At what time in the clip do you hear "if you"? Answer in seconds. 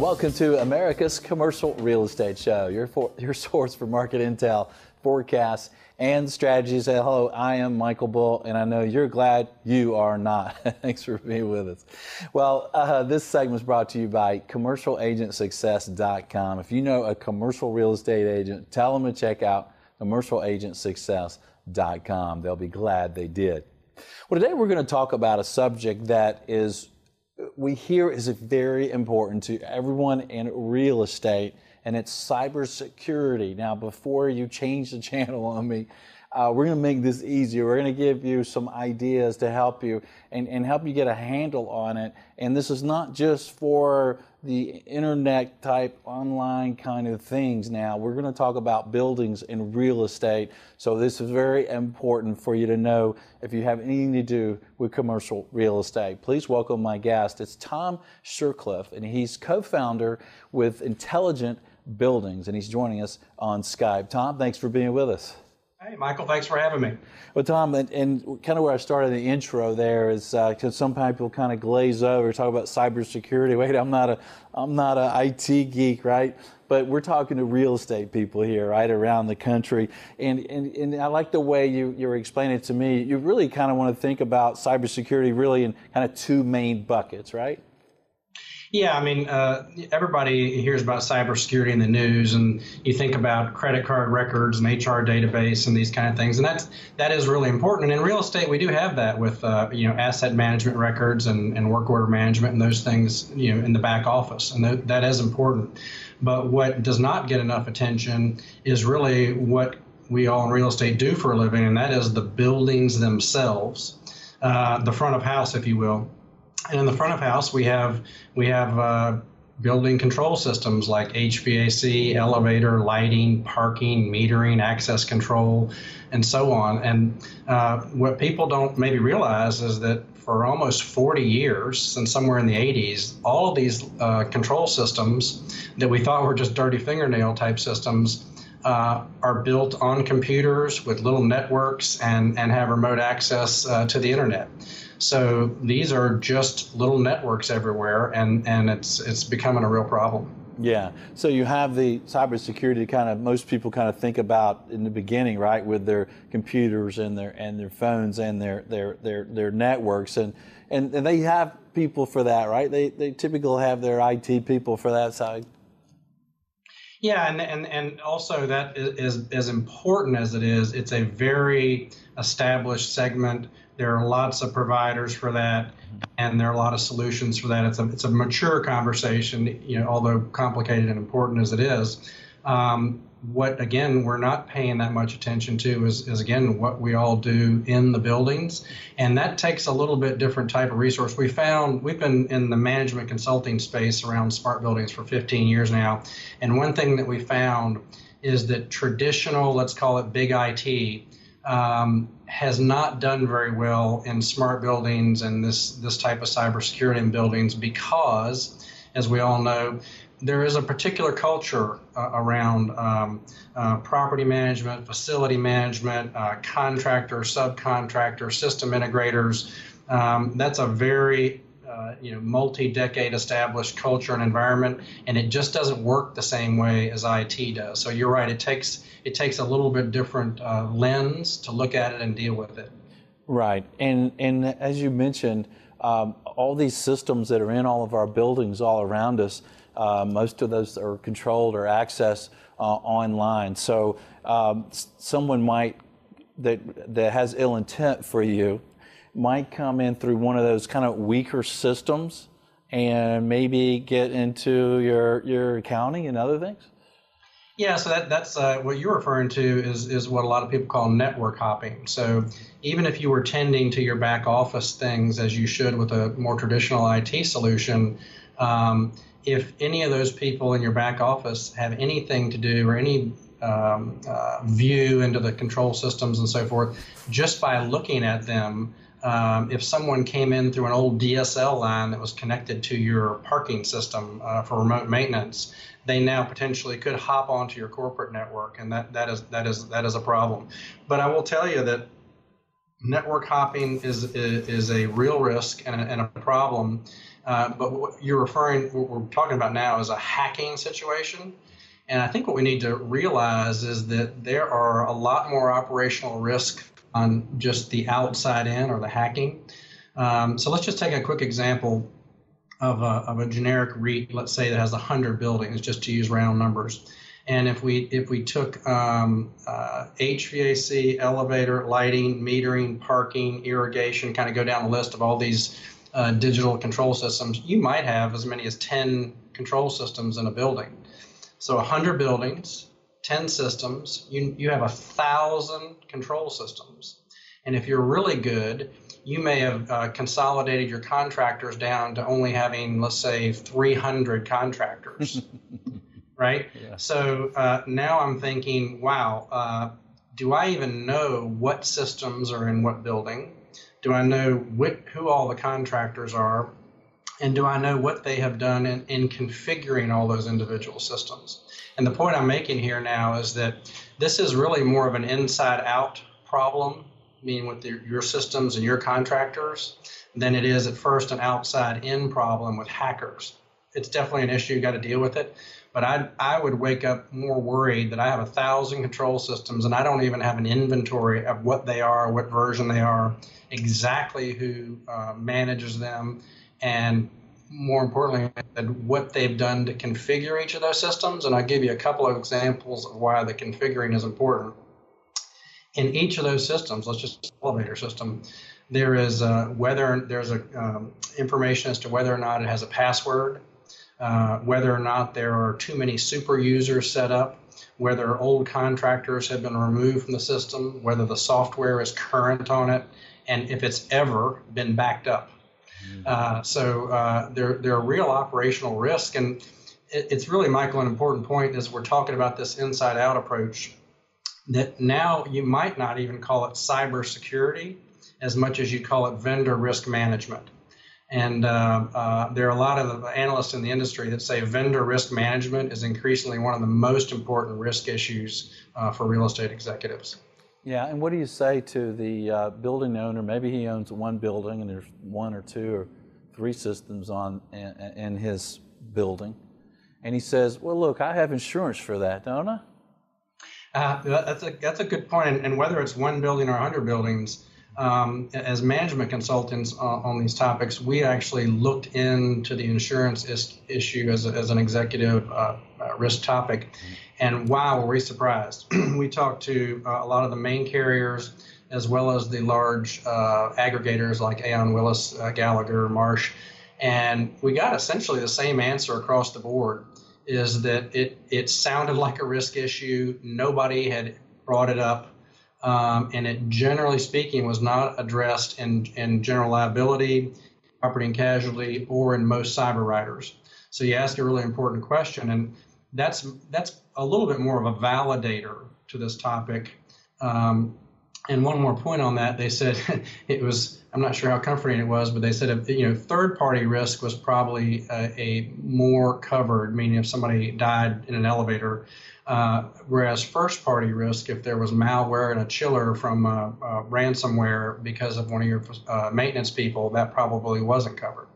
16.58-16.80, 53.42-53.64, 115.56-115.76, 262.86-263.10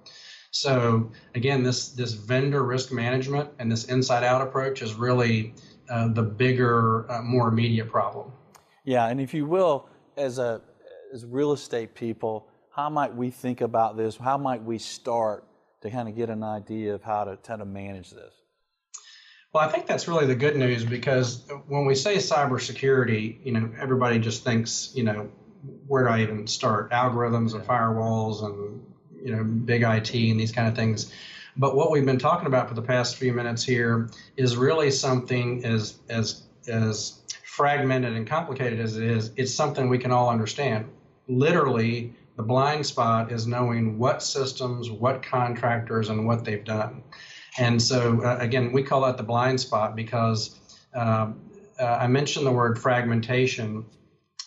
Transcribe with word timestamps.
So 0.53 1.11
again, 1.35 1.65
this 1.65 1.89
this 1.89 2.13
vendor 2.13 2.63
risk 2.63 2.93
management 2.93 3.51
and 3.59 3.73
this 3.73 3.87
inside 3.87 4.23
out 4.23 4.41
approach 4.41 4.83
is 4.83 4.95
really 4.95 5.53
uh, 5.91 6.13
the 6.13 6.23
bigger, 6.23 7.07
more 7.25 7.49
immediate 7.49 7.91
problem. 7.91 8.31
Yeah, 8.85 9.09
and 9.09 9.21
if 9.21 9.35
you 9.35 9.47
will, 9.47 9.89
as 10.17 10.39
a 10.39 10.63
as 11.13 11.27
real 11.27 11.51
estate 11.51 11.97
people, 11.97 12.47
how 12.71 12.89
might 12.89 13.13
we 13.13 13.33
think 13.33 13.63
about 13.63 13.97
this? 13.97 14.17
How 14.17 14.39
might 14.39 14.63
we 14.63 14.79
start 14.79 15.45
to 15.81 15.91
kind 15.91 16.09
of 16.09 16.15
get 16.15 16.31
an 16.31 16.45
idea 16.45 16.95
of 16.95 17.03
how 17.03 17.25
to 17.25 17.37
how 17.49 17.57
to 17.57 17.65
manage 17.65 18.11
this? 18.13 18.44
Well, 19.55 19.63
I 19.63 19.71
think 19.71 19.87
that's 19.87 20.09
really 20.09 20.27
the 20.27 20.35
good 20.35 20.57
news 20.57 20.85
because 20.85 21.45
when 21.69 21.87
we 21.87 21.95
say 21.95 22.17
cybersecurity, 22.17 23.39
you 23.45 23.53
know, 23.53 23.71
everybody 23.81 24.19
just 24.19 24.43
thinks, 24.43 24.91
you 24.97 25.05
know, 25.05 25.31
where 25.87 26.03
do 26.03 26.11
I 26.11 26.23
even 26.23 26.49
start? 26.49 26.91
Algorithms 26.91 27.55
and 27.55 27.65
firewalls 27.65 28.45
and 28.45 28.85
you 29.23 29.35
know, 29.35 29.45
big 29.45 29.83
IT 29.83 30.13
and 30.13 30.41
these 30.41 30.51
kind 30.51 30.67
of 30.67 30.75
things. 30.75 31.13
But 31.57 31.77
what 31.77 31.93
we've 31.93 32.05
been 32.05 32.19
talking 32.19 32.49
about 32.49 32.69
for 32.69 32.75
the 32.75 32.83
past 32.83 33.17
few 33.17 33.33
minutes 33.33 33.63
here 33.63 34.11
is 34.37 34.57
really 34.57 34.91
something 34.91 35.65
as 35.65 35.99
as 36.09 36.43
as 36.67 37.21
fragmented 37.45 38.15
and 38.15 38.27
complicated 38.27 38.81
as 38.81 38.97
it 38.97 39.05
is. 39.05 39.31
It's 39.37 39.55
something 39.55 39.89
we 39.89 39.99
can 39.99 40.11
all 40.11 40.31
understand. 40.31 40.91
Literally, 41.29 42.13
the 42.37 42.43
blind 42.43 42.85
spot 42.85 43.31
is 43.31 43.47
knowing 43.47 43.99
what 43.99 44.21
systems, 44.21 44.91
what 44.91 45.23
contractors, 45.23 46.09
and 46.09 46.27
what 46.27 46.45
they've 46.45 46.65
done. 46.65 47.05
And 47.59 47.81
so, 47.83 48.23
uh, 48.23 48.39
again, 48.41 48.73
we 48.73 48.83
call 48.83 49.03
that 49.03 49.17
the 49.17 49.23
blind 49.23 49.61
spot 49.61 49.95
because 49.97 50.61
uh, 50.95 51.29
uh, 51.81 51.85
I 51.85 52.07
mentioned 52.09 52.47
the 52.47 52.53
word 52.53 52.79
fragmentation 52.79 53.85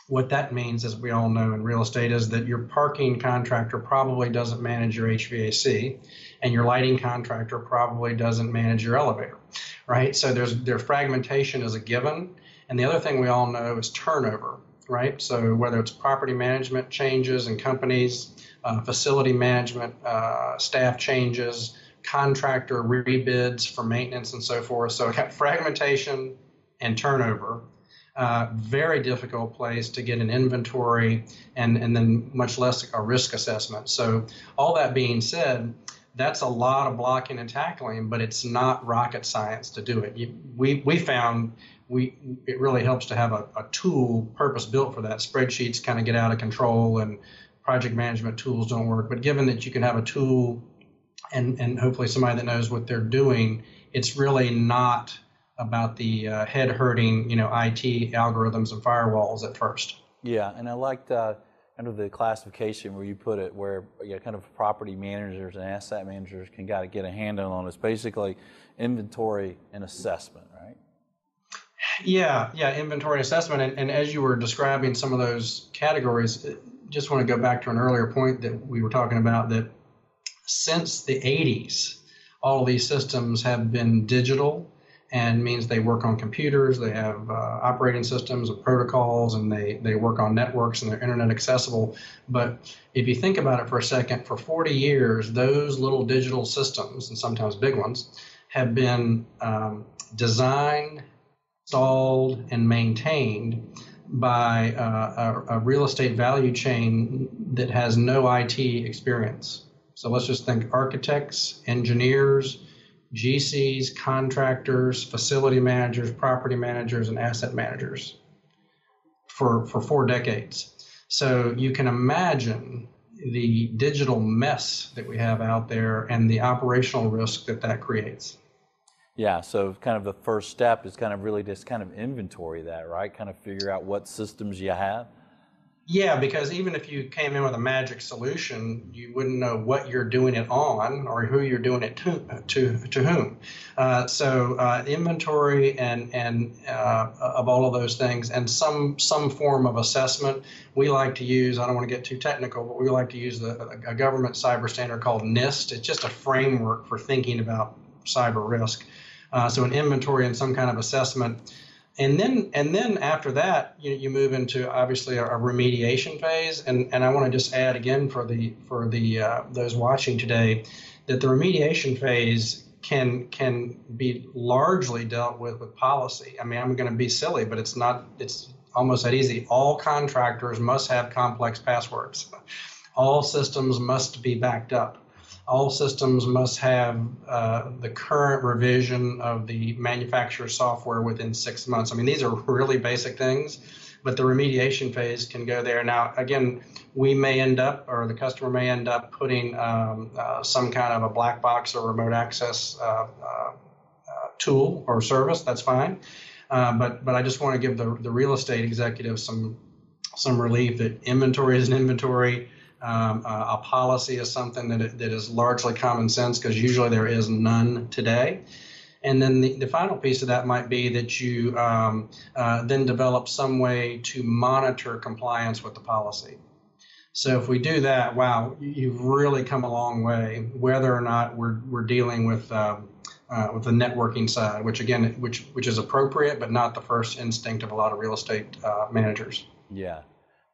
What 0.08 0.30
that 0.30 0.54
means, 0.54 0.86
as 0.86 0.96
we 0.98 1.12
all 1.12 1.30
know 1.30 1.54
in 1.54 1.64
real 1.64 1.82
estate, 1.82 2.12
is 2.14 2.30
that 2.30 2.46
your 2.48 2.60
parking 2.60 3.20
contractor 3.20 3.80
probably 3.80 4.30
doesn't 4.30 4.62
manage 4.62 4.96
your 4.98 5.08
HVAC, 5.10 5.98
and 6.44 6.54
your 6.54 6.66
lighting 6.66 7.00
contractor 7.00 7.60
probably 7.60 8.16
doesn't 8.16 8.52
manage 8.52 8.84
your 8.84 8.98
elevator, 8.98 9.40
right? 9.88 10.16
So 10.16 10.34
there's 10.34 10.56
their 10.64 10.80
fragmentation 10.80 11.64
is 11.64 11.76
a 11.76 11.80
given, 11.82 12.36
and 12.70 12.80
the 12.80 12.86
other 12.86 13.00
thing 13.00 13.20
we 13.20 13.30
all 13.30 13.48
know 13.48 13.78
is 13.80 13.90
turnover, 13.92 14.60
right? 14.90 15.22
So 15.22 15.56
whether 15.56 15.80
it's 15.80 15.92
property 15.92 16.34
management 16.34 16.90
changes 16.92 17.48
in 17.48 17.58
companies, 17.58 18.34
uh, 18.64 18.82
facility 18.82 19.34
management, 19.34 19.96
uh, 20.06 20.58
staff 20.60 20.98
changes, 21.00 21.78
contractor 22.08 22.84
rebids 22.84 23.70
for 23.70 23.84
maintenance, 23.84 24.34
and 24.34 24.44
so 24.44 24.62
forth. 24.62 24.94
So 24.94 25.12
fragmentation 25.12 26.38
and 26.80 26.98
turnover 26.98 27.62
uh, 28.18 28.48
very 28.56 29.00
difficult 29.00 29.56
place 29.56 29.90
to 29.90 30.02
get 30.02 30.20
an 30.20 30.32
inventory 30.32 31.24
and, 31.56 31.78
and 31.78 31.96
then 31.96 32.30
much 32.34 32.58
less 32.58 32.92
a 32.94 33.02
risk 33.02 33.34
assessment. 33.34 33.88
So, 33.90 34.26
all 34.58 34.74
that 34.74 34.96
being 34.96 35.22
said, 35.22 35.74
that's 36.16 36.42
a 36.42 36.48
lot 36.48 36.88
of 36.88 36.98
blocking 36.98 37.38
and 37.38 37.48
tackling, 37.48 38.10
but 38.10 38.20
it's 38.20 38.44
not 38.44 38.84
rocket 38.84 39.24
science 39.24 39.70
to 39.70 39.84
do 39.84 40.00
it. 40.00 40.18
You, 40.18 40.36
we, 40.56 40.82
we 40.84 40.98
found 40.98 41.54
we 41.90 42.18
it 42.48 42.60
really 42.60 42.84
helps 42.84 43.06
to 43.06 43.16
have 43.16 43.34
a, 43.34 43.48
a 43.56 43.66
tool 43.72 44.24
purpose 44.36 44.66
built 44.66 44.96
for 44.96 45.04
that. 45.04 45.20
Spreadsheets 45.20 45.82
kind 45.82 46.00
of 46.00 46.06
get 46.06 46.16
out 46.16 46.32
of 46.32 46.40
control 46.40 46.98
and 46.98 47.20
project 47.62 47.94
management 47.94 48.40
tools 48.40 48.68
don't 48.68 48.88
work. 48.88 49.10
But 49.10 49.22
given 49.22 49.46
that 49.46 49.64
you 49.64 49.72
can 49.72 49.84
have 49.84 49.96
a 49.96 50.02
tool 50.02 50.64
and, 51.32 51.60
and 51.60 51.80
hopefully 51.80 52.08
somebody 52.08 52.36
that 52.38 52.46
knows 52.46 52.70
what 52.70 52.88
they're 52.88 53.00
doing, 53.00 53.64
it's 53.94 54.18
really 54.18 54.50
not 54.50 55.18
about 55.58 55.96
the 55.96 56.28
uh, 56.28 56.46
head 56.46 56.72
hurting, 56.72 57.30
you 57.30 57.36
know, 57.36 57.48
IT 57.48 58.12
algorithms 58.14 58.72
and 58.72 58.82
firewalls 58.82 59.44
at 59.44 59.58
first. 59.58 59.98
Yeah, 60.24 60.52
and 60.56 60.70
I 60.70 60.74
liked 60.74 61.12
uh, 61.12 61.36
kind 61.76 61.88
of 61.88 61.98
the 61.98 62.10
classification 62.10 62.96
where 62.96 63.06
you 63.06 63.16
put 63.16 63.40
it, 63.40 63.54
where 63.54 63.86
you 64.04 64.14
know, 64.14 64.20
kind 64.20 64.36
of 64.36 64.54
property 64.56 64.96
managers 64.96 65.56
and 65.56 65.64
asset 65.64 66.06
managers 66.06 66.48
can 66.54 66.66
got 66.66 66.82
to 66.82 66.88
get 66.88 67.06
a 67.06 67.12
handle 67.12 67.52
on. 67.52 67.68
It's 67.68 67.78
basically 67.78 68.38
inventory 68.78 69.58
and 69.74 69.84
assessment, 69.84 70.48
right? 70.62 70.78
Yeah, 72.04 72.52
yeah, 72.54 72.78
inventory 72.78 73.22
assessment. 73.22 73.62
And, 73.62 73.78
and 73.78 73.92
as 73.92 74.14
you 74.14 74.22
were 74.22 74.36
describing 74.36 74.96
some 74.96 75.14
of 75.14 75.20
those 75.20 75.70
categories, 75.74 76.46
just 76.90 77.12
want 77.12 77.28
to 77.28 77.34
go 77.34 77.42
back 77.42 77.62
to 77.64 77.70
an 77.70 77.78
earlier 77.78 78.08
point 78.08 78.42
that 78.42 78.68
we 78.68 78.82
were 78.82 78.90
talking 78.90 79.18
about 79.18 79.50
that 79.50 79.70
since 80.48 81.01
the 81.04 81.20
80s, 81.20 82.00
all 82.42 82.62
of 82.62 82.68
these 82.68 82.88
systems 82.88 83.44
have 83.44 83.72
been 83.72 84.06
digital 84.06 84.68
and 85.12 85.42
means 85.42 85.68
they 85.68 85.80
work 85.80 86.04
on 86.04 86.18
computers, 86.18 86.77
they 86.77 86.92
have 86.92 87.30
uh, 87.30 87.34
operating 87.34 88.04
systems 88.04 88.50
and 88.50 88.62
protocols, 88.62 89.36
and 89.36 89.51
they, 89.51 89.80
they 89.82 89.96
work 89.96 90.20
on 90.20 90.36
networks 90.36 90.82
and 90.82 90.92
they're 90.92 91.00
internet 91.01 91.30
accessible. 91.30 91.96
But 92.27 92.58
if 92.94 93.08
you 93.08 93.16
think 93.16 93.38
about 93.38 93.62
it 93.62 93.70
for 93.70 93.77
a 93.77 93.84
second, 93.84 94.25
for 94.25 94.36
40 94.36 94.72
years, 94.72 95.32
those 95.32 95.80
little 95.80 96.04
digital 96.04 96.46
systems, 96.46 97.10
and 97.10 97.18
sometimes 97.18 97.56
big 97.56 97.77
ones, 97.77 98.10
have 98.50 98.74
been 98.74 99.25
um, 99.39 99.86
designed, 100.16 101.04
installed, 101.63 102.44
and 102.51 102.68
maintained 102.68 103.75
by 104.10 104.74
uh, 104.74 105.44
a, 105.48 105.56
a 105.56 105.60
real 105.60 105.84
estate 105.86 106.16
value 106.16 106.51
chain 106.51 107.30
that 107.54 107.70
has 107.70 107.98
no 107.98 108.30
IT 108.34 108.60
experience. 108.60 109.67
So 109.98 110.12
let's 110.12 110.27
just 110.27 110.46
think 110.46 110.72
architects, 110.75 111.63
engineers, 111.66 112.60
GCs, 113.16 113.98
contractors, 113.98 115.04
facility 115.04 115.60
managers, 115.60 116.12
property 116.12 116.56
managers, 116.56 117.10
and 117.10 117.18
asset 117.18 117.56
managers 117.56 118.20
for, 119.27 119.66
for 119.66 119.82
four 119.82 120.06
decades. 120.06 120.86
So 121.08 121.56
you 121.58 121.72
can 121.72 121.88
imagine 121.88 122.88
the 123.32 123.72
digital 123.77 124.20
mess 124.20 124.92
that 124.94 125.08
we 125.08 125.18
have 125.18 125.42
out 125.42 125.68
there 125.68 126.04
and 126.12 126.30
the 126.30 126.42
operational 126.42 127.10
risk 127.10 127.48
that 127.48 127.62
that 127.62 127.82
creates. 127.82 128.38
Yeah, 129.16 129.42
so 129.42 129.75
kind 129.82 129.98
of 129.98 130.04
the 130.04 130.13
first 130.13 130.51
step 130.51 130.86
is 130.86 130.96
kind 130.96 131.12
of 131.12 131.24
really 131.24 131.42
just 131.42 131.66
kind 131.66 131.82
of 131.82 131.92
inventory 131.92 132.62
that, 132.62 132.88
right? 132.88 133.12
Kind 133.12 133.32
of 133.32 133.38
figure 133.39 133.72
out 133.72 133.84
what 133.84 134.08
systems 134.08 134.62
you 134.62 134.70
have 134.70 135.08
yeah, 135.89 136.17
because 136.17 136.51
even 136.51 136.75
if 136.75 136.89
you 136.89 137.06
came 137.06 137.38
in 137.38 137.44
with 137.44 137.53
a 137.53 137.60
magic 137.60 138.01
solution, 138.01 138.89
you 138.94 139.13
wouldn't 139.13 139.38
know 139.38 139.56
what 139.56 139.88
you're 139.88 140.03
doing 140.03 140.36
it 140.36 140.50
on 140.50 141.08
or 141.08 141.25
who 141.25 141.39
you're 141.39 141.60
doing 141.60 141.82
it 141.82 141.96
to 141.98 142.20
to, 142.48 142.77
to 142.89 143.03
whom. 143.03 143.38
Uh, 143.77 144.06
so 144.06 144.56
uh, 144.56 144.84
inventory 144.86 145.79
and 145.79 146.13
and 146.13 146.53
uh, 146.67 147.10
of 147.22 147.48
all 147.48 147.65
of 147.65 147.74
those 147.74 147.96
things 147.96 148.32
and 148.32 148.50
some 148.50 149.00
some 149.00 149.29
form 149.29 149.65
of 149.65 149.77
assessment. 149.77 150.44
We 150.75 150.89
like 150.89 151.15
to 151.15 151.24
use. 151.24 151.58
I 151.58 151.65
don't 151.65 151.75
want 151.75 151.88
to 151.88 151.96
get 151.96 152.03
too 152.03 152.17
technical, 152.17 152.65
but 152.65 152.77
we 152.77 152.89
like 152.89 153.10
to 153.12 153.17
use 153.17 153.39
the, 153.39 153.58
a 153.88 153.96
government 153.96 154.36
cyber 154.36 154.70
standard 154.70 155.01
called 155.01 155.22
NIST. 155.22 155.72
It's 155.72 155.88
just 155.88 156.03
a 156.03 156.10
framework 156.10 156.86
for 156.86 157.00
thinking 157.00 157.39
about 157.39 157.75
cyber 158.06 158.48
risk. 158.48 158.86
Uh, 159.32 159.48
so 159.48 159.63
an 159.63 159.72
inventory 159.72 160.25
and 160.25 160.36
some 160.36 160.53
kind 160.53 160.70
of 160.70 160.77
assessment 160.77 161.53
and 161.98 162.20
then 162.20 162.50
and 162.54 162.74
then 162.75 162.98
after 163.00 163.32
that 163.32 163.75
you, 163.80 163.92
you 163.94 164.10
move 164.10 164.34
into 164.34 164.72
obviously 164.72 165.18
a, 165.18 165.25
a, 165.25 165.39
remediation 165.39 166.20
phase. 166.20 166.63
And 166.63 166.89
and 166.94 167.04
i 167.04 167.10
want 167.10 167.25
to 167.25 167.32
just 167.32 167.54
add 167.54 167.75
again 167.75 168.10
for 168.10 168.25
the 168.25 168.54
for 168.68 168.88
the 168.88 169.22
uh, 169.22 169.42
those 169.51 169.75
watching 169.75 170.18
today 170.18 170.63
that 171.08 171.22
the 171.22 171.27
remediation 171.27 172.00
phase 172.00 172.63
can 172.82 173.27
can 173.30 173.77
be 173.96 174.25
largely 174.34 175.06
dealt 175.06 175.39
with 175.39 175.60
with 175.60 175.75
policy. 175.75 176.38
I 176.39 176.44
mean 176.44 176.60
i'm 176.60 176.75
going 176.75 176.89
to 176.89 176.96
be 176.96 177.10
silly 177.10 177.46
but 177.46 177.58
it's 177.58 177.75
not 177.75 178.06
it's 178.20 178.54
almost 178.75 179.04
that 179.04 179.13
easy. 179.13 179.48
All 179.50 179.75
contractors 179.75 180.60
must 180.60 180.89
have 180.92 181.10
complex 181.10 181.60
passwords. 181.60 182.30
All 182.96 183.24
systems 183.24 183.80
must 183.80 184.22
be 184.22 184.36
backed 184.36 184.72
up 184.72 184.98
all 185.48 185.70
systems 185.70 186.25
must 186.25 186.60
have 186.60 187.00
uh, 187.27 187.72
the 187.80 187.89
current 187.89 188.44
revision 188.44 189.22
of 189.22 189.48
the 189.48 189.74
manufacturer 189.74 190.48
software 190.48 191.01
within 191.01 191.34
six 191.34 191.68
months. 191.68 191.92
I 191.92 191.96
mean, 191.96 192.06
these 192.06 192.22
are 192.22 192.36
really 192.48 192.77
basic 192.77 193.18
things, 193.18 193.60
but 194.04 194.18
the 194.18 194.24
remediation 194.24 194.94
phase 194.94 195.25
can 195.25 195.46
go 195.46 195.63
there. 195.63 195.84
Now, 195.84 196.13
again, 196.18 196.63
we 196.96 197.13
may 197.13 197.39
end 197.39 197.60
up, 197.60 197.86
or 197.88 198.08
the 198.08 198.13
customer 198.13 198.50
may 198.50 198.70
end 198.70 198.89
up 198.89 199.12
putting 199.12 199.58
um, 199.58 200.12
uh, 200.18 200.44
some 200.44 200.70
kind 200.70 200.94
of 200.94 201.04
a 201.04 201.13
black 201.13 201.42
box 201.42 201.75
or 201.75 201.88
remote 201.88 202.13
access 202.13 202.77
uh, 202.82 203.08
uh 203.25 203.51
tool 204.38 204.84
or 204.88 205.01
service. 205.01 205.42
That's 205.42 205.62
fine. 205.62 206.00
Uh, 206.50 206.74
but 206.74 207.04
but 207.04 207.16
I 207.16 207.22
just 207.22 207.42
want 207.42 207.60
to 207.60 207.60
give 207.60 207.77
the, 207.77 207.98
the 208.01 208.12
real 208.12 208.34
estate 208.34 208.63
executive 208.63 209.20
some 209.20 209.58
some 210.16 210.42
relief 210.42 210.77
that 210.77 211.04
inventory 211.04 211.58
is 211.58 211.68
an 211.68 211.75
inventory 211.75 212.50
um, 212.82 213.24
uh, 213.26 213.58
a 213.60 213.64
policy 213.64 214.18
is 214.18 214.32
something 214.32 214.70
that, 214.70 214.98
that 214.98 215.12
is 215.12 215.30
largely 215.30 215.74
common 215.74 216.10
sense 216.10 216.40
because 216.40 216.62
usually 216.62 216.90
there 216.90 217.08
is 217.08 217.30
none 217.30 217.88
today. 217.90 218.42
And 219.04 219.22
then 219.22 219.42
the, 219.42 219.58
the 219.58 219.68
final 219.68 219.98
piece 219.98 220.22
of 220.22 220.28
that 220.30 220.46
might 220.46 220.70
be 220.70 220.90
that 220.90 221.20
you 221.20 221.58
um, 221.58 222.10
uh, 222.36 222.64
then 222.64 222.86
develop 222.86 223.28
some 223.28 223.60
way 223.60 224.00
to 224.06 224.24
monitor 224.24 224.98
compliance 224.98 225.64
with 225.64 225.76
the 225.76 225.80
policy. 225.80 226.38
So 227.14 227.40
if 227.40 227.48
we 227.48 227.58
do 227.58 227.82
that, 227.82 228.16
wow, 228.16 228.56
you've 228.60 229.02
really 229.02 229.44
come 229.44 229.64
a 229.64 229.72
long 229.72 230.04
way. 230.04 230.50
Whether 230.54 230.94
or 230.94 231.02
not 231.02 231.36
we're, 231.36 231.60
we're 231.68 231.84
dealing 231.84 232.28
with 232.28 232.52
uh, 232.52 232.78
uh, 233.30 233.50
with 233.54 233.64
the 233.64 233.72
networking 233.72 234.30
side, 234.30 234.64
which 234.64 234.80
again, 234.80 235.16
which 235.20 235.48
which 235.54 235.68
is 235.68 235.78
appropriate, 235.78 236.40
but 236.40 236.52
not 236.52 236.74
the 236.74 236.82
first 236.82 237.20
instinct 237.20 237.64
of 237.64 237.72
a 237.72 237.76
lot 237.76 237.92
of 237.92 238.00
real 238.00 238.14
estate 238.14 238.56
uh, 238.64 238.88
managers. 238.92 239.48
Yeah, 239.70 240.02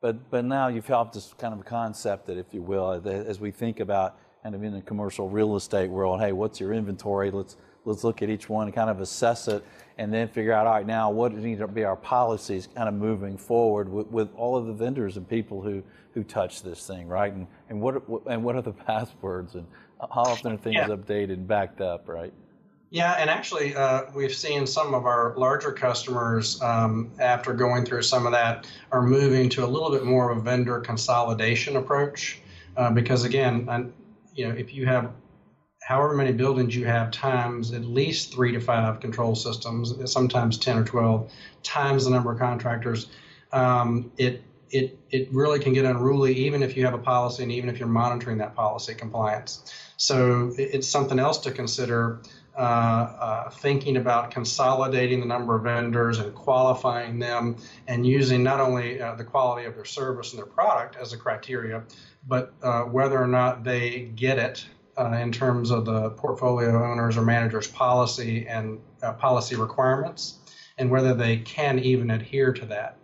but, 0.04 0.30
but 0.30 0.44
now 0.44 0.68
you've 0.68 0.86
helped 0.86 1.16
us 1.16 1.34
kind 1.38 1.54
of 1.54 1.64
concept 1.64 2.28
it, 2.28 2.38
if 2.38 2.54
you 2.54 2.62
will, 2.62 2.92
as 3.08 3.40
we 3.40 3.52
think 3.52 3.80
about 3.80 4.18
kind 4.44 4.54
of 4.54 4.62
in 4.62 4.74
the 4.74 4.82
commercial 4.82 5.30
real 5.30 5.56
estate 5.56 5.90
world, 5.90 6.20
hey, 6.20 6.34
what's 6.34 6.60
your 6.60 6.74
inventory? 6.74 7.32
Let's, 7.32 7.56
let's 7.86 8.04
look 8.04 8.22
at 8.22 8.30
each 8.30 8.50
one 8.50 8.68
and 8.68 8.76
kind 8.76 8.90
of 8.90 9.00
assess 9.00 9.48
it 9.48 9.64
and 9.98 10.14
then 10.14 10.28
figure 10.28 10.52
out, 10.52 10.68
all 10.68 10.74
right, 10.74 10.86
now 10.86 11.10
what 11.10 11.34
need 11.34 11.60
to 11.60 11.70
be 11.70 11.86
our 11.86 11.96
policies 11.96 12.68
kind 12.76 12.90
of 12.90 12.96
moving 12.96 13.38
forward 13.38 13.88
with, 13.88 14.08
with 14.08 14.28
all 14.36 14.58
of 14.58 14.66
the 14.66 14.74
vendors 14.74 15.16
and 15.16 15.26
people 15.30 15.62
who, 15.62 15.82
who 16.14 16.22
touch 16.26 16.64
this 16.64 16.86
thing, 16.86 17.08
right? 17.08 17.32
And, 17.32 17.48
and, 17.70 17.80
what, 17.80 18.04
and 18.26 18.44
what 18.44 18.58
are 18.58 18.62
the 18.62 18.74
passwords 18.86 19.56
and 19.56 19.66
how 20.02 20.24
often 20.24 20.52
are 20.52 20.58
things 20.58 20.76
yeah. 20.76 20.88
updated 20.88 21.36
and 21.36 21.48
backed 21.48 21.80
up, 21.80 22.10
right? 22.10 22.34
Yeah, 22.94 23.14
and 23.14 23.28
actually, 23.28 23.76
uh, 23.76 24.04
we've 24.14 24.36
seen 24.36 24.68
some 24.68 24.94
of 24.94 25.08
our 25.08 25.34
larger 25.36 25.72
customers, 25.72 26.62
um, 26.62 27.12
after 27.18 27.52
going 27.52 27.86
through 27.86 28.04
some 28.04 28.28
of 28.28 28.34
that, 28.34 28.68
are 28.92 29.02
moving 29.02 29.50
to 29.50 29.66
a 29.66 29.68
little 29.68 29.90
bit 29.90 30.06
more 30.06 30.30
of 30.30 30.38
a 30.38 30.42
vendor 30.42 30.80
consolidation 30.80 31.76
approach. 31.76 32.40
Uh, 32.78 32.92
because 32.92 33.24
again, 33.24 33.66
I, 33.68 33.86
you 34.36 34.48
know, 34.48 34.54
if 34.54 34.76
you 34.76 34.86
have 34.86 35.12
however 35.82 36.14
many 36.14 36.34
buildings 36.34 36.76
you 36.76 36.86
have 36.86 37.10
times 37.12 37.74
at 37.74 37.84
least 37.84 38.32
three 38.32 38.52
to 38.52 38.60
five 38.60 39.00
control 39.00 39.36
systems, 39.36 39.94
sometimes 40.12 40.60
10 40.60 40.78
or 40.78 40.86
12, 40.86 41.32
times 41.64 42.06
the 42.06 42.12
number 42.12 42.32
of 42.32 42.40
contractors, 42.40 43.08
um, 43.54 44.12
it 44.18 44.44
it 44.70 44.96
it 45.12 45.28
really 45.32 45.60
can 45.60 45.74
get 45.74 45.86
unruly 45.86 46.34
even 46.36 46.64
if 46.64 46.76
you 46.76 46.86
have 46.86 46.94
a 46.96 47.00
policy 47.00 47.44
and 47.44 47.52
even 47.52 47.70
if 47.70 47.80
you're 47.80 47.88
monitoring 47.88 48.38
that 48.40 48.56
policy 48.56 48.94
compliance. 48.96 49.64
So 49.98 50.52
it's 50.58 50.88
something 50.88 51.20
else 51.20 51.40
to 51.40 51.52
consider 51.52 52.20
uh, 52.56 52.62
uh, 52.62 53.50
thinking 53.50 53.98
about 53.98 54.30
consolidating 54.30 55.20
the 55.20 55.26
number 55.26 55.56
of 55.56 55.64
vendors 55.64 56.20
and 56.20 56.36
qualifying 56.36 57.18
them 57.18 57.58
and 57.88 58.06
using 58.06 58.44
not 58.44 58.60
only 58.60 59.02
uh, 59.02 59.16
the 59.16 59.24
quality 59.24 59.66
of 59.66 59.74
their 59.74 59.86
service 59.86 60.34
and 60.34 60.38
their 60.38 60.46
product 60.46 60.96
as 60.96 61.14
a 61.14 61.18
criteria, 61.18 61.84
but 62.28 62.54
uh, 62.62 62.84
whether 62.84 63.20
or 63.20 63.28
not 63.28 63.64
they 63.64 64.12
get 64.16 64.38
it 64.38 64.66
uh, 65.00 65.14
in 65.14 65.32
terms 65.32 65.72
of 65.72 65.86
the 65.86 66.12
portfolio 66.12 66.92
owners 66.92 67.18
or 67.18 67.24
managers 67.24 67.68
policy 67.68 68.48
and 68.48 68.80
uh, 69.02 69.14
policy 69.14 69.56
requirements 69.56 70.38
and 70.78 70.92
whether 70.92 71.16
they 71.16 71.38
can 71.38 71.80
even 71.80 72.12
adhere 72.12 72.54
to 72.54 72.68
that. 72.68 72.98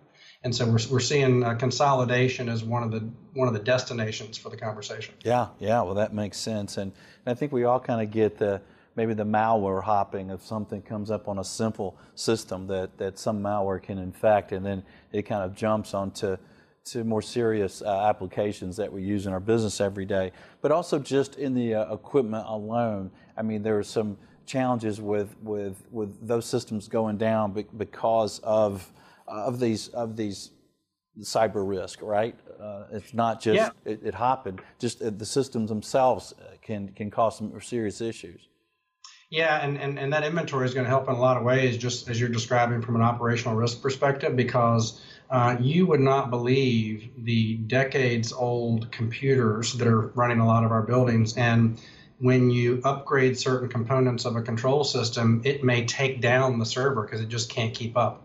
And 0.44 0.56
so 0.56 0.66
we're, 0.66 0.80
we're 0.92 1.00
seeing 1.00 1.42
consolidation 1.58 2.50
as 2.50 2.64
one 2.64 2.84
of 2.84 2.92
the 2.92 3.10
one 3.34 3.48
of 3.48 3.54
the 3.56 3.60
destinations 3.60 4.38
for 4.38 4.50
the 4.50 4.58
conversation. 4.58 5.16
Yeah, 5.24 5.48
yeah. 5.60 5.82
Well, 5.82 5.96
that 5.96 6.14
makes 6.14 6.38
sense, 6.38 6.78
and, 6.78 6.94
and 7.26 7.32
I 7.32 7.34
think 7.34 7.52
we 7.52 7.64
all 7.64 7.80
kind 7.80 8.02
of 8.02 8.12
get 8.12 8.38
the 8.38 8.62
maybe 8.96 9.14
the 9.14 9.26
malware 9.26 9.84
hopping 9.84 10.30
if 10.30 10.42
something 10.44 10.82
comes 10.82 11.12
up 11.12 11.28
on 11.28 11.40
a 11.40 11.44
simple 11.44 11.98
system 12.16 12.68
that, 12.68 12.98
that 12.98 13.18
some 13.18 13.42
malware 13.42 13.82
can 13.82 13.98
infect 13.98 14.52
and 14.52 14.66
then 14.66 14.84
it 15.12 15.24
kind 15.24 15.44
of 15.44 15.56
jumps 15.56 15.94
onto 15.94 16.38
to 16.86 17.04
more 17.04 17.22
serious 17.22 17.82
uh, 17.82 18.08
applications 18.08 18.78
that 18.78 18.92
we 18.92 19.04
use 19.04 19.26
in 19.26 19.34
our 19.34 19.40
business 19.40 19.80
every 19.80 20.06
day 20.06 20.32
but 20.62 20.72
also 20.72 20.98
just 20.98 21.36
in 21.38 21.54
the 21.54 21.76
uh, 21.76 21.94
equipment 21.94 22.46
alone 22.48 23.12
i 23.38 23.42
mean 23.42 23.62
there 23.62 23.78
are 23.78 23.84
some 23.84 24.18
challenges 24.46 25.00
with 25.00 25.36
with 25.44 25.84
with 25.92 26.28
those 26.28 26.46
systems 26.46 26.88
going 26.88 27.18
down 27.18 27.52
because 27.78 28.40
of 28.40 28.92
of 29.28 29.60
these 29.60 29.90
of 29.90 30.18
these 30.18 30.52
cyber 31.22 31.68
risk, 31.68 32.02
right? 32.02 32.36
Uh, 32.60 32.86
it's 32.92 33.14
not 33.14 33.42
just 33.42 33.56
yeah. 33.56 33.70
it, 33.86 34.00
it 34.04 34.14
happened. 34.14 34.62
Just 34.80 35.02
uh, 35.02 35.10
the 35.10 35.26
systems 35.26 35.70
themselves 35.70 36.34
uh, 36.40 36.56
can 36.62 36.90
can 36.90 37.12
cause 37.12 37.38
some 37.38 37.60
serious 37.62 38.02
issues. 38.02 38.49
Yeah, 39.30 39.64
and, 39.64 39.78
and, 39.78 40.00
and 40.00 40.12
that 40.14 40.24
inventory 40.24 40.66
is 40.66 40.74
going 40.74 40.86
to 40.86 40.90
help 40.90 41.08
in 41.08 41.14
a 41.14 41.20
lot 41.20 41.38
of 41.38 41.44
ways, 41.44 41.78
just 41.78 42.10
as 42.10 42.20
you're 42.20 42.30
describing 42.30 42.82
from 42.82 42.96
an 42.96 43.04
operational 43.04 43.56
risk 43.56 43.80
perspective, 43.82 44.36
because 44.36 45.00
uh, 45.30 45.56
you 45.60 45.86
would 45.86 46.00
not 46.00 46.32
believe 46.32 47.12
the 47.16 47.56
decades 47.58 48.34
old 48.34 48.92
computers 48.92 49.74
that 49.74 49.88
are 49.88 50.08
running 50.16 50.40
a 50.40 50.48
lot 50.48 50.64
of 50.64 50.72
our 50.72 50.82
buildings. 50.82 51.38
And 51.38 51.80
when 52.18 52.50
you 52.50 52.82
upgrade 52.84 53.38
certain 53.38 53.70
components 53.70 54.26
of 54.26 54.36
a 54.36 54.42
control 54.42 54.84
system, 54.84 55.42
it 55.46 55.64
may 55.64 55.86
take 55.86 56.22
down 56.22 56.58
the 56.58 56.66
server 56.66 57.04
because 57.04 57.22
it 57.22 57.28
just 57.30 57.52
can't 57.52 57.74
keep 57.76 57.98
up. 57.98 58.24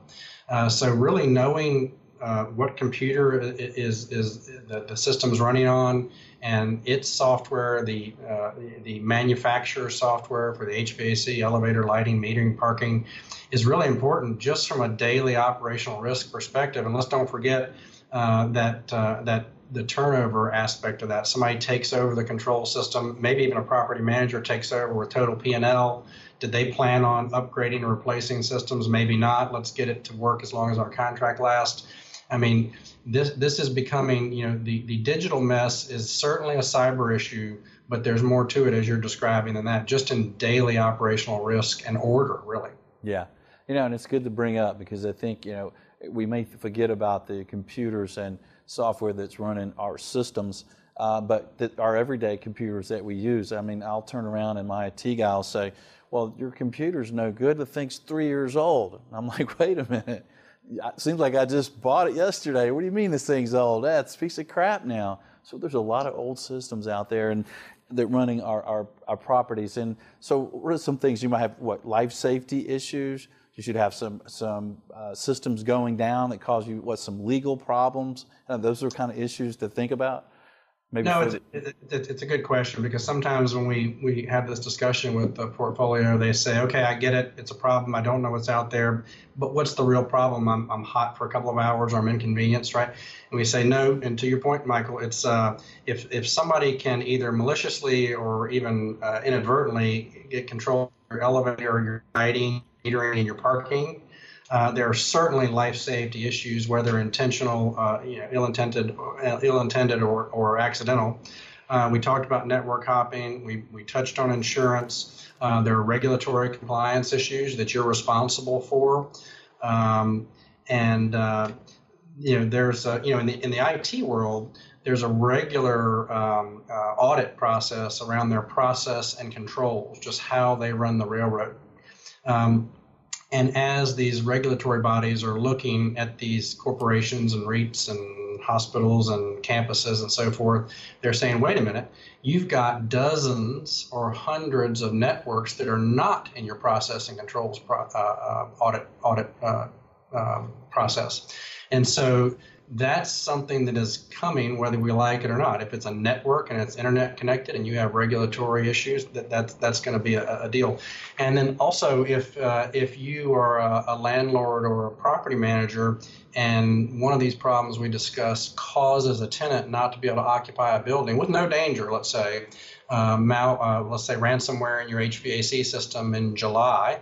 Uh, 0.49 0.71
so, 0.71 0.91
really 0.91 1.27
knowing 1.27 1.93
uh, 2.25 2.45
what 2.47 2.75
computer 2.79 3.39
is 3.39 4.11
is 4.11 4.47
the, 4.69 4.87
the 4.89 4.97
system's 4.97 5.41
running 5.41 5.67
on 5.67 6.11
and 6.41 6.81
its 6.87 7.07
software, 7.07 7.85
the 7.85 8.15
uh, 8.27 8.53
the 8.83 8.99
manufacturer 9.01 9.91
software 9.91 10.55
for 10.55 10.65
the 10.65 10.73
HVAC, 10.73 11.41
elevator, 11.41 11.85
lighting, 11.85 12.23
metering, 12.23 12.57
parking, 12.57 13.05
is 13.51 13.67
really 13.67 13.89
important 13.89 14.39
just 14.39 14.67
from 14.67 14.81
a 14.81 14.89
daily 14.89 15.37
operational 15.37 16.01
risk 16.01 16.33
perspective. 16.33 16.87
And 16.87 16.95
let's 16.95 17.09
don't 17.09 17.29
forget 17.29 17.75
uh, 18.11 18.47
that 18.49 18.91
uh, 18.91 19.23
that 19.25 19.51
the 19.73 19.83
turnover 19.83 20.51
aspect 20.51 21.03
of 21.03 21.09
that. 21.09 21.27
Somebody 21.27 21.59
takes 21.59 21.93
over 21.93 22.15
the 22.15 22.25
control 22.25 22.65
system, 22.65 23.19
maybe 23.21 23.43
even 23.43 23.59
a 23.59 23.63
property 23.63 24.01
manager 24.01 24.41
takes 24.41 24.73
over 24.73 24.95
with 24.95 25.11
total 25.11 25.37
P&L. 25.37 26.07
Did 26.41 26.53
they 26.53 26.73
plan 26.73 27.05
on 27.05 27.31
upgrading 27.31 27.83
or 27.83 27.89
replacing 27.89 28.43
systems? 28.43 28.89
Maybe 28.89 29.17
not. 29.17 29.53
Let's 29.53 29.73
get 29.73 29.89
it 29.89 30.05
to 30.05 30.17
work 30.17 30.43
as 30.43 30.53
long 30.53 30.71
as 30.71 30.79
our 30.79 30.91
contract 30.91 31.41
lasts. 31.41 31.87
I 32.31 32.39
mean, 32.39 32.73
this 33.07 33.31
this 33.33 33.59
is 33.59 33.69
becoming, 33.69 34.33
you 34.33 34.49
know, 34.49 34.59
the, 34.63 34.83
the 34.83 34.97
digital 34.99 35.41
mess 35.41 35.91
is 35.91 36.11
certainly 36.11 36.55
a 36.57 36.61
cyber 36.61 37.15
issue, 37.15 37.59
but 37.89 38.03
there's 38.03 38.23
more 38.23 38.47
to 38.47 38.67
it 38.67 38.75
as 38.75 38.89
you're 38.89 38.99
describing 38.99 39.55
than 39.55 39.65
that, 39.67 39.87
just 39.87 40.11
in 40.11 40.33
daily 40.33 40.79
operational 40.79 41.45
risk 41.45 41.87
and 41.87 41.99
order, 41.99 42.41
really. 42.45 42.71
Yeah. 43.03 43.27
You 43.69 43.75
know, 43.75 43.85
and 43.85 43.95
it's 43.95 44.07
good 44.07 44.25
to 44.25 44.31
bring 44.31 44.59
up 44.59 44.79
because 44.79 45.07
I 45.07 45.13
think, 45.13 45.47
you 45.47 45.53
know, 45.53 45.73
we 46.09 46.27
may 46.27 46.45
forget 46.45 46.91
about 46.91 47.27
the 47.27 47.45
computers 47.45 48.19
and 48.19 48.39
software 48.67 49.13
that's 49.13 49.39
running 49.39 49.73
our 49.79 49.97
systems, 49.97 50.65
uh, 50.99 51.21
but 51.21 51.55
our 51.79 51.97
everyday 51.97 52.37
computers 52.37 52.89
that 52.89 53.03
we 53.03 53.15
use. 53.15 53.53
I 53.53 53.61
mean, 53.63 53.83
I'll 53.83 54.03
turn 54.03 54.27
around 54.27 54.59
and 54.59 54.69
my 54.69 54.87
IT 54.87 55.17
guy 55.17 55.35
will 55.35 55.43
say, 55.43 55.73
well, 56.11 56.35
your 56.39 56.51
computer's 56.51 57.11
no 57.11 57.33
good. 57.33 57.57
The 57.57 57.67
thing's 57.67 57.99
three 57.99 58.27
years 58.27 58.55
old. 58.55 59.01
And 59.09 59.17
I'm 59.17 59.27
like, 59.27 59.59
wait 59.59 59.79
a 59.79 59.91
minute 59.91 60.27
it 60.71 61.01
seems 61.01 61.21
like 61.21 61.35
I 61.35 61.45
just 61.45 61.81
bought 61.81 62.09
it 62.09 62.15
yesterday. 62.15 62.71
What 62.71 62.81
do 62.81 62.87
you 62.87 62.93
mean 62.93 63.11
this 63.11 63.27
thing's 63.27 63.55
old? 63.55 63.85
That's 63.85 64.15
a 64.15 64.19
piece 64.19 64.39
of 64.39 64.49
crap 64.49 64.85
now. 64.85 65.21
So 65.43 65.59
there's 65.59 65.75
a 65.75 65.81
lot 65.81 66.07
of 66.07 66.15
old 66.15 66.39
systems 66.39 66.89
out 66.89 67.11
there 67.11 67.31
and 67.31 67.45
that 67.91 68.07
running 68.07 68.41
our, 68.41 68.63
our, 68.63 68.89
our 69.07 69.17
properties. 69.17 69.77
And 69.77 69.97
so 70.21 70.45
what 70.45 70.73
are 70.73 70.79
some 70.79 70.97
things 70.97 71.23
you 71.23 71.29
might 71.29 71.41
have, 71.41 71.59
what, 71.59 71.87
life 71.87 72.13
safety 72.13 72.67
issues? 72.69 73.29
You 73.55 73.63
should 73.63 73.77
have 73.77 73.95
some, 73.95 74.23
some 74.27 74.79
uh, 74.93 75.15
systems 75.15 75.63
going 75.63 75.97
down 75.97 76.31
that 76.31 76.41
cause 76.41 76.67
you, 76.67 76.81
what, 76.81 76.99
some 76.99 77.25
legal 77.25 77.57
problems? 77.57 78.27
Those 78.49 78.83
are 78.83 78.91
kind 78.91 79.13
of 79.13 79.19
issues 79.19 79.57
to 79.57 79.69
think 79.69 79.93
about. 79.93 80.29
Maybe 80.95 81.09
no, 81.09 81.23
it's, 81.23 81.35
it, 81.53 81.75
it's 81.91 82.23
a 82.23 82.27
good 82.27 82.45
question 82.45 82.81
because 82.81 83.03
sometimes 83.03 83.53
when 83.53 83.67
we, 83.67 83.99
we 84.01 84.27
have 84.27 84.47
this 84.47 84.61
discussion 84.61 85.15
with 85.15 85.35
the 85.35 85.49
portfolio, 85.49 86.17
they 86.17 86.33
say, 86.33 86.61
okay, 86.61 86.85
I 86.85 86.95
get 86.95 87.15
it. 87.15 87.35
It's 87.37 87.51
a 87.51 87.55
problem. 87.57 87.97
I 87.97 88.01
don't 88.01 88.23
know 88.23 88.31
what's 88.31 88.49
out 88.49 88.71
there, 88.71 89.05
but 89.37 89.55
what's 89.55 89.75
the 89.75 89.83
real 89.83 90.05
problem? 90.05 90.49
I'm, 90.49 90.71
I'm 90.71 90.85
hot 90.85 91.19
for 91.19 91.27
a 91.27 91.29
couple 91.29 91.51
of 91.51 91.59
hours 91.59 91.93
or 91.93 91.99
I'm 91.99 92.07
inconvenienced, 92.07 92.77
right? 92.77 92.91
And 92.91 93.37
we 93.37 93.45
say, 93.45 93.65
no. 93.65 93.99
And 94.05 94.17
to 94.21 94.29
your 94.29 94.39
point, 94.39 94.67
Michael, 94.67 95.01
it's 95.01 95.25
uh, 95.25 95.59
if, 95.85 96.13
if 96.13 96.29
somebody 96.29 96.79
can 96.79 97.03
either 97.03 97.33
maliciously 97.33 98.15
or 98.15 98.49
even 98.51 98.97
uh, 99.03 99.21
inadvertently 99.25 100.29
get 100.31 100.47
control 100.47 100.93
of 101.11 101.17
your 101.17 101.25
elevator 101.25 101.73
or 101.73 101.83
your 101.83 102.05
lighting, 102.15 102.63
metering, 102.85 103.17
and 103.17 103.27
your 103.27 103.35
parking, 103.35 104.01
uh, 104.51 104.71
there 104.71 104.89
are 104.89 104.95
certainly 104.95 105.47
life 105.47 105.77
safety 105.77 106.27
issues, 106.27 106.69
whether 106.69 107.01
intentional, 107.01 107.75
uh, 107.79 108.01
you 108.05 108.19
know, 108.19 108.29
ill-intended, 108.31 108.97
uh, 108.99 109.39
ill-intended 109.43 110.03
or, 110.03 110.27
or 110.27 110.59
accidental. 110.59 111.19
Uh, 111.71 111.89
we 111.91 111.99
talked 111.99 112.27
about 112.27 112.47
network 112.47 112.85
hopping. 112.85 113.43
We, 113.45 113.65
we 113.73 113.85
touched 113.85 114.19
on 114.19 114.31
insurance. 114.31 115.31
Uh, 115.41 115.63
there 115.63 115.75
are 115.75 115.83
regulatory 115.83 116.51
compliance 116.51 117.13
issues 117.15 117.57
that 117.57 117.73
you're 117.73 117.87
responsible 117.87 118.61
for. 118.61 119.11
Um, 119.63 120.29
and, 120.69 121.15
you 122.19 122.39
know, 122.39 122.45
there's, 122.45 122.85
a, 122.85 123.01
you 123.03 123.15
know, 123.15 123.21
in 123.21 123.27
the, 123.27 123.43
in 123.43 123.51
the 123.51 123.59
IT 123.59 124.03
world, 124.03 124.59
there's 124.85 125.03
a 125.03 125.09
regular 125.09 126.13
um, 126.13 126.63
audit 126.69 127.35
process 127.39 128.03
around 128.03 128.29
their 128.29 128.43
process 128.43 129.19
and 129.19 129.33
controls, 129.33 129.99
just 129.99 130.21
how 130.21 130.55
they 130.55 130.75
run 130.75 130.99
the 130.99 131.07
railroad. 131.07 131.57
Um, 132.27 132.71
and 133.35 133.57
as 133.57 133.97
these 133.97 134.23
regulatory 134.23 134.81
bodies 134.81 135.25
are 135.25 135.41
looking 135.41 135.99
at 135.99 136.19
these 136.19 136.55
corporations 136.55 137.35
and 137.35 137.45
REITs 137.49 137.91
and 137.91 138.41
hospitals 138.41 139.09
and 139.09 139.43
campuses 139.43 140.03
and 140.03 140.13
so 140.13 140.31
forth, 140.31 140.73
they're 141.01 141.13
saying, 141.13 141.41
wait 141.41 141.59
a 141.59 141.61
minute, 141.61 141.91
you've 142.23 142.47
got 142.47 142.89
dozens 142.89 143.89
or 143.91 144.13
hundreds 144.13 144.83
of 144.83 144.93
networks 144.93 145.55
that 145.55 145.67
are 145.67 145.79
not 145.79 146.29
in 146.37 146.45
your 146.45 146.55
process 146.55 147.09
and 147.09 147.19
controls 147.19 147.59
pro- 147.59 147.89
uh, 147.93 147.99
uh, 147.99 148.49
audit 148.61 148.87
audit 149.03 149.35
uh, 149.43 149.67
um, 150.13 150.53
process. 150.71 151.27
And 151.73 151.87
so 151.89 152.37
that's 152.71 153.13
something 153.13 153.67
that 153.67 153.77
is 153.77 153.99
coming 154.11 154.57
whether 154.57 154.79
we 154.79 154.91
like 154.91 155.23
it 155.23 155.31
or 155.31 155.37
not. 155.37 155.63
If 155.63 155.75
it's 155.75 155.85
a 155.85 155.91
network 155.91 156.51
and 156.51 156.61
it's 156.61 156.77
internet 156.77 157.17
connected 157.17 157.55
and 157.55 157.67
you 157.67 157.77
have 157.77 157.95
regulatory 157.95 158.71
issues, 158.71 159.05
that 159.07 159.29
that's 159.29 159.55
that's 159.55 159.81
going 159.81 159.97
to 159.97 160.03
be 160.03 160.15
a, 160.15 160.45
a, 160.45 160.49
deal. 160.49 160.79
And 161.19 161.37
then 161.37 161.57
also 161.61 162.05
if 162.05 162.37
uh, 162.39 162.69
if 162.73 162.99
you 162.99 163.35
are 163.35 163.59
a, 163.59 163.85
a, 163.89 163.99
landlord 163.99 164.65
or 164.65 164.87
a 164.87 164.91
property 164.91 165.37
manager 165.37 165.99
and 166.35 167.01
one 167.01 167.13
of 167.13 167.21
these 167.21 167.35
problems 167.35 167.79
we 167.79 167.89
discussed 167.91 168.57
causes 168.57 169.21
a 169.21 169.27
tenant 169.27 169.71
not 169.71 169.93
to 169.93 169.99
be 169.99 170.09
able 170.09 170.23
to 170.23 170.29
occupy 170.29 170.75
a 170.77 170.83
building 170.83 171.19
with 171.19 171.29
no 171.29 171.49
danger, 171.49 171.93
let's 171.93 172.11
say, 172.11 172.47
uh, 172.89 173.17
mal, 173.19 173.61
uh, 173.61 173.83
let's 173.83 174.05
say 174.05 174.15
ransomware 174.15 174.83
in 174.83 174.89
your 174.89 175.01
HVAC 175.01 175.67
system 175.67 176.15
in 176.15 176.35
July, 176.35 177.01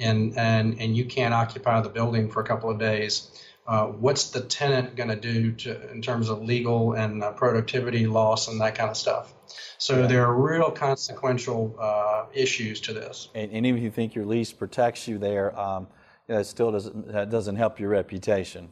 and 0.00 0.36
and 0.36 0.80
and 0.80 0.96
you 0.96 1.04
can't 1.04 1.32
occupy 1.32 1.80
the 1.80 1.88
building 1.88 2.28
for 2.28 2.40
a 2.40 2.44
couple 2.44 2.68
of 2.68 2.80
days 2.80 3.30
uh, 3.66 3.86
what's 3.86 4.30
the 4.30 4.40
tenant 4.42 4.94
going 4.94 5.08
to 5.08 5.16
do 5.16 5.52
to 5.52 5.90
in 5.90 6.02
terms 6.02 6.28
of 6.28 6.42
legal 6.42 6.92
and 6.92 7.22
uh, 7.22 7.32
productivity 7.32 8.06
loss 8.06 8.48
and 8.48 8.60
that 8.60 8.74
kind 8.74 8.90
of 8.90 8.96
stuff. 8.96 9.32
So 9.78 10.00
yeah. 10.00 10.06
there 10.06 10.26
are 10.26 10.34
real 10.34 10.70
consequential 10.70 11.74
uh, 11.78 12.26
issues 12.34 12.80
to 12.82 12.92
this. 12.92 13.28
And, 13.34 13.50
and, 13.52 13.66
even 13.66 13.78
if 13.78 13.84
you 13.84 13.90
think 13.90 14.14
your 14.14 14.26
lease 14.26 14.52
protects 14.52 15.08
you 15.08 15.18
there, 15.18 15.58
um, 15.58 15.86
you 16.28 16.34
know, 16.34 16.40
it 16.40 16.44
still 16.44 16.72
doesn't 16.72 17.08
that 17.12 17.30
doesn't 17.30 17.56
help 17.56 17.80
your 17.80 17.90
reputation. 17.90 18.68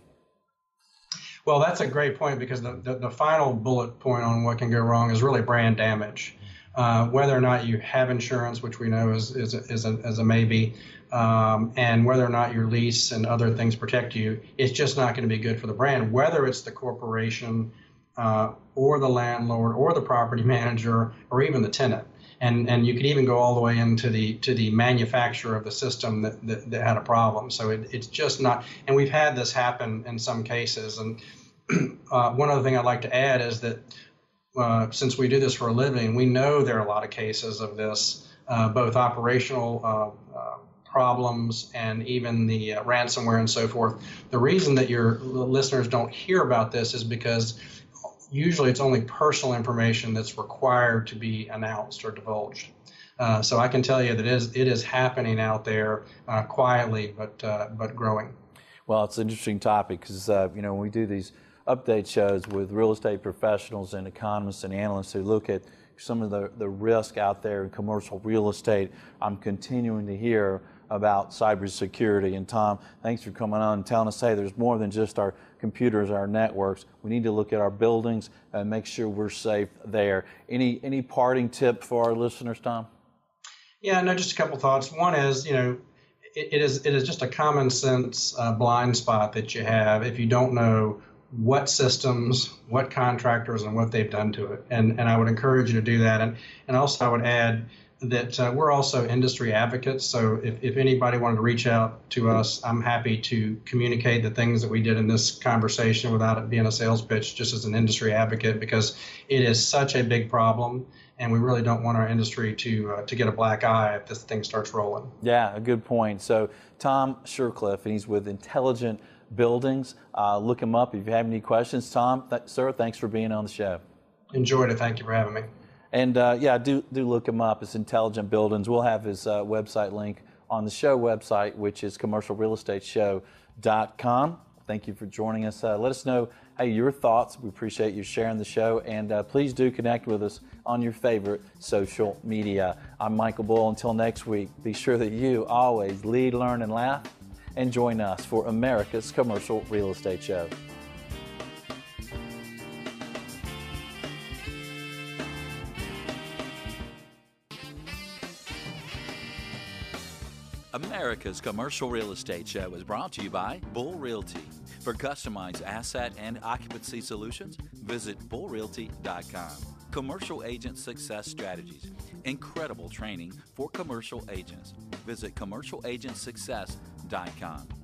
Well, 1.44 1.58
that's 1.58 1.80
a 1.80 1.86
great 1.86 2.18
point 2.18 2.38
because 2.38 2.62
the, 2.62 2.80
the, 2.82 2.94
the 2.94 3.10
final 3.10 3.52
bullet 3.52 3.98
point 3.98 4.22
on 4.22 4.44
what 4.44 4.58
can 4.58 4.70
go 4.70 4.78
wrong 4.78 5.10
is 5.10 5.22
really 5.22 5.42
brand 5.42 5.76
damage. 5.76 6.36
Uh, 6.74 7.06
whether 7.08 7.36
or 7.36 7.40
not 7.40 7.66
you 7.66 7.78
have 7.78 8.10
insurance, 8.10 8.62
which 8.62 8.78
we 8.78 8.88
know 8.88 9.10
is, 9.10 9.36
is, 9.36 9.52
is, 9.52 9.84
a, 9.84 9.98
is 10.06 10.18
a 10.18 10.24
maybe, 10.24 10.74
um, 11.12 11.72
and 11.76 12.04
whether 12.04 12.24
or 12.24 12.30
not 12.30 12.54
your 12.54 12.66
lease 12.66 13.12
and 13.12 13.26
other 13.26 13.54
things 13.54 13.76
protect 13.76 14.14
you, 14.14 14.40
it's 14.56 14.72
just 14.72 14.96
not 14.96 15.14
going 15.14 15.28
to 15.28 15.34
be 15.34 15.40
good 15.42 15.60
for 15.60 15.66
the 15.66 15.72
brand, 15.74 16.10
whether 16.10 16.46
it's 16.46 16.62
the 16.62 16.70
corporation 16.72 17.70
uh, 18.16 18.52
or 18.74 18.98
the 18.98 19.08
landlord 19.08 19.76
or 19.76 19.92
the 19.92 20.00
property 20.00 20.42
manager 20.42 21.12
or 21.30 21.42
even 21.42 21.62
the 21.62 21.68
tenant. 21.68 22.06
and 22.40 22.68
and 22.68 22.86
you 22.86 22.94
could 22.94 23.06
even 23.06 23.24
go 23.24 23.38
all 23.38 23.54
the 23.54 23.60
way 23.60 23.78
into 23.78 24.10
the 24.10 24.34
to 24.34 24.54
the 24.54 24.70
manufacturer 24.70 25.54
of 25.56 25.64
the 25.64 25.70
system 25.70 26.22
that 26.22 26.46
that, 26.46 26.70
that 26.70 26.82
had 26.82 26.96
a 26.96 27.00
problem. 27.00 27.50
So 27.50 27.70
it, 27.70 27.90
it's 27.92 28.06
just 28.08 28.40
not. 28.40 28.64
And 28.86 28.96
we've 28.96 29.10
had 29.10 29.36
this 29.36 29.52
happen 29.52 30.04
in 30.06 30.18
some 30.18 30.42
cases. 30.44 30.98
And 30.98 31.20
uh, 32.10 32.32
one 32.32 32.50
other 32.50 32.62
thing 32.62 32.76
I'd 32.76 32.84
like 32.84 33.02
to 33.02 33.14
add 33.14 33.40
is 33.40 33.60
that 33.60 33.78
uh, 34.56 34.90
since 34.90 35.16
we 35.16 35.28
do 35.28 35.40
this 35.40 35.54
for 35.54 35.68
a 35.68 35.72
living, 35.72 36.14
we 36.14 36.26
know 36.26 36.62
there 36.62 36.76
are 36.78 36.84
a 36.84 36.88
lot 36.88 37.04
of 37.04 37.10
cases 37.10 37.60
of 37.60 37.76
this, 37.76 38.28
uh, 38.48 38.68
both 38.68 38.96
operational 38.96 39.80
uh, 39.84 40.31
problems 40.92 41.70
and 41.74 42.06
even 42.06 42.46
the 42.46 42.74
uh, 42.74 42.84
ransomware 42.84 43.38
and 43.38 43.48
so 43.48 43.66
forth. 43.66 44.00
The 44.30 44.38
reason 44.38 44.74
that 44.74 44.90
your 44.90 45.14
listeners 45.20 45.88
don't 45.88 46.12
hear 46.12 46.42
about 46.42 46.70
this 46.70 46.92
is 46.92 47.02
because 47.02 47.58
usually 48.30 48.70
it's 48.70 48.80
only 48.80 49.00
personal 49.02 49.54
information 49.54 50.12
that's 50.12 50.36
required 50.36 51.06
to 51.06 51.16
be 51.16 51.48
announced 51.48 52.04
or 52.04 52.10
divulged. 52.10 52.68
Uh, 53.18 53.40
so 53.40 53.58
I 53.58 53.68
can 53.68 53.82
tell 53.82 54.02
you 54.02 54.14
that 54.14 54.26
it 54.26 54.32
is, 54.32 54.54
it 54.54 54.68
is 54.68 54.82
happening 54.82 55.40
out 55.40 55.64
there 55.64 56.02
uh, 56.28 56.42
quietly, 56.42 57.14
but 57.16 57.42
uh, 57.44 57.68
but 57.72 57.94
growing. 57.94 58.34
Well, 58.86 59.04
it's 59.04 59.18
an 59.18 59.28
interesting 59.28 59.60
topic 59.60 60.00
because 60.00 60.28
uh, 60.28 60.48
you 60.54 60.62
know 60.62 60.74
when 60.74 60.82
we 60.82 60.90
do 60.90 61.06
these 61.06 61.32
update 61.68 62.06
shows 62.06 62.46
with 62.48 62.72
real 62.72 62.90
estate 62.90 63.22
professionals 63.22 63.94
and 63.94 64.06
economists 64.06 64.64
and 64.64 64.74
analysts 64.74 65.12
who 65.12 65.22
look 65.22 65.48
at 65.48 65.62
some 65.96 66.20
of 66.22 66.30
the, 66.30 66.50
the 66.58 66.68
risk 66.68 67.16
out 67.16 67.42
there 67.42 67.62
in 67.64 67.70
commercial 67.70 68.18
real 68.24 68.48
estate, 68.48 68.90
I'm 69.20 69.36
continuing 69.36 70.06
to 70.06 70.16
hear 70.16 70.62
about 70.92 71.30
cybersecurity. 71.30 72.36
And 72.36 72.46
Tom, 72.46 72.78
thanks 73.02 73.22
for 73.22 73.30
coming 73.30 73.60
on 73.60 73.78
and 73.78 73.86
telling 73.86 74.08
us, 74.08 74.20
hey, 74.20 74.34
there's 74.34 74.56
more 74.58 74.78
than 74.78 74.90
just 74.90 75.18
our 75.18 75.34
computers, 75.58 76.10
our 76.10 76.26
networks. 76.26 76.84
We 77.02 77.10
need 77.10 77.24
to 77.24 77.32
look 77.32 77.52
at 77.54 77.60
our 77.60 77.70
buildings 77.70 78.28
and 78.52 78.68
make 78.68 78.84
sure 78.84 79.08
we're 79.08 79.30
safe 79.30 79.70
there. 79.86 80.26
Any 80.48 80.80
any 80.82 81.00
parting 81.00 81.48
tip 81.48 81.82
for 81.82 82.04
our 82.04 82.14
listeners, 82.14 82.60
Tom? 82.60 82.86
Yeah, 83.80 84.00
no, 84.02 84.14
just 84.14 84.32
a 84.32 84.36
couple 84.36 84.58
thoughts. 84.58 84.92
One 84.92 85.14
is, 85.14 85.46
you 85.46 85.54
know, 85.54 85.78
it, 86.34 86.48
it 86.52 86.62
is 86.62 86.84
it 86.84 86.94
is 86.94 87.04
just 87.04 87.22
a 87.22 87.28
common 87.28 87.70
sense 87.70 88.34
uh, 88.38 88.52
blind 88.52 88.96
spot 88.96 89.32
that 89.32 89.54
you 89.54 89.64
have 89.64 90.02
if 90.02 90.18
you 90.18 90.26
don't 90.26 90.52
know 90.52 91.00
what 91.36 91.68
systems, 91.68 92.52
what 92.68 92.90
contractors, 92.90 93.62
and 93.62 93.74
what 93.74 93.90
they've 93.90 94.10
done 94.10 94.32
to 94.32 94.52
it. 94.52 94.64
And 94.70 95.00
and 95.00 95.08
I 95.08 95.16
would 95.16 95.28
encourage 95.28 95.72
you 95.72 95.80
to 95.80 95.84
do 95.84 95.98
that. 95.98 96.20
And 96.20 96.36
and 96.68 96.76
also 96.76 97.06
I 97.06 97.08
would 97.08 97.24
add 97.24 97.66
that 98.02 98.38
uh, 98.40 98.52
we're 98.54 98.72
also 98.72 99.06
industry 99.06 99.52
advocates. 99.52 100.04
So 100.04 100.40
if, 100.42 100.62
if 100.62 100.76
anybody 100.76 101.18
wanted 101.18 101.36
to 101.36 101.42
reach 101.42 101.66
out 101.66 102.10
to 102.10 102.30
us, 102.30 102.62
I'm 102.64 102.82
happy 102.82 103.16
to 103.18 103.60
communicate 103.64 104.22
the 104.22 104.30
things 104.30 104.60
that 104.62 104.70
we 104.70 104.82
did 104.82 104.96
in 104.96 105.06
this 105.06 105.30
conversation 105.30 106.12
without 106.12 106.36
it 106.38 106.50
being 106.50 106.66
a 106.66 106.72
sales 106.72 107.00
pitch, 107.00 107.36
just 107.36 107.54
as 107.54 107.64
an 107.64 107.74
industry 107.74 108.12
advocate, 108.12 108.58
because 108.58 108.98
it 109.28 109.42
is 109.42 109.64
such 109.64 109.94
a 109.94 110.02
big 110.02 110.28
problem. 110.28 110.86
And 111.18 111.30
we 111.30 111.38
really 111.38 111.62
don't 111.62 111.84
want 111.84 111.96
our 111.96 112.08
industry 112.08 112.54
to 112.56 112.92
uh, 112.92 113.02
to 113.02 113.14
get 113.14 113.28
a 113.28 113.32
black 113.32 113.62
eye 113.62 113.94
if 113.94 114.06
this 114.06 114.22
thing 114.24 114.42
starts 114.42 114.74
rolling. 114.74 115.10
Yeah, 115.22 115.54
a 115.54 115.60
good 115.60 115.84
point. 115.84 116.20
So 116.20 116.50
Tom 116.80 117.16
Shircliff, 117.24 117.84
and 117.84 117.92
he's 117.92 118.08
with 118.08 118.26
Intelligent 118.26 119.00
Buildings. 119.34 119.94
Uh, 120.16 120.38
look 120.38 120.62
him 120.62 120.74
up 120.74 120.94
if 120.94 121.06
you 121.06 121.12
have 121.12 121.26
any 121.26 121.40
questions. 121.40 121.90
Tom, 121.90 122.24
th- 122.28 122.42
sir, 122.46 122.72
thanks 122.72 122.98
for 122.98 123.08
being 123.08 123.32
on 123.32 123.44
the 123.44 123.50
show. 123.50 123.80
Enjoyed 124.34 124.70
it. 124.70 124.78
Thank 124.78 124.98
you 124.98 125.04
for 125.04 125.12
having 125.12 125.34
me. 125.34 125.42
And 125.92 126.16
uh, 126.16 126.38
yeah, 126.40 126.58
do 126.58 126.82
do 126.92 127.06
look 127.06 127.28
him 127.28 127.40
up. 127.40 127.62
It's 127.62 127.74
Intelligent 127.74 128.30
Buildings. 128.30 128.68
We'll 128.68 128.82
have 128.82 129.04
his 129.04 129.26
uh, 129.26 129.44
website 129.44 129.92
link 129.92 130.22
on 130.48 130.64
the 130.64 130.70
show 130.70 130.98
website, 130.98 131.54
which 131.54 131.84
is 131.84 131.98
commercialrealestateshow.com. 131.98 134.38
Thank 134.66 134.86
you 134.86 134.94
for 134.94 135.06
joining 135.06 135.44
us. 135.44 135.64
Uh, 135.64 135.76
let 135.76 135.90
us 135.90 136.06
know 136.06 136.28
hey 136.56 136.68
your 136.68 136.92
thoughts. 136.92 137.38
We 137.38 137.48
appreciate 137.48 137.94
you 137.94 138.02
sharing 138.02 138.38
the 138.38 138.44
show, 138.44 138.80
and 138.80 139.12
uh, 139.12 139.22
please 139.22 139.52
do 139.52 139.70
connect 139.70 140.06
with 140.06 140.22
us 140.22 140.40
on 140.64 140.80
your 140.80 140.92
favorite 140.92 141.42
social 141.58 142.18
media. 142.22 142.78
I'm 143.00 143.16
Michael 143.16 143.44
Bull. 143.44 143.68
Until 143.68 143.94
next 143.94 144.26
week, 144.26 144.48
be 144.62 144.72
sure 144.72 144.96
that 144.96 145.12
you 145.12 145.44
always 145.46 146.04
lead, 146.04 146.34
learn, 146.34 146.62
and 146.62 146.72
laugh, 146.72 147.02
and 147.56 147.72
join 147.72 148.00
us 148.00 148.24
for 148.24 148.46
America's 148.46 149.10
Commercial 149.10 149.64
Real 149.68 149.90
Estate 149.90 150.22
Show. 150.22 150.48
America's 160.74 161.40
Commercial 161.40 161.90
Real 161.90 162.12
Estate 162.12 162.48
Show 162.48 162.72
is 162.74 162.82
brought 162.82 163.12
to 163.12 163.22
you 163.22 163.28
by 163.30 163.60
Bull 163.72 163.94
Realty. 163.94 164.40
For 164.80 164.94
customized 164.94 165.62
asset 165.66 166.12
and 166.18 166.38
occupancy 166.42 167.00
solutions, 167.00 167.58
visit 167.72 168.18
bullrealty.com. 168.28 169.50
Commercial 169.90 170.42
Agent 170.42 170.78
Success 170.78 171.28
Strategies. 171.28 171.90
Incredible 172.24 172.88
training 172.88 173.32
for 173.54 173.68
commercial 173.68 174.24
agents. 174.30 174.72
Visit 175.06 175.34
commercialagentsuccess.com. 175.34 176.91
Dicon. 177.12 177.81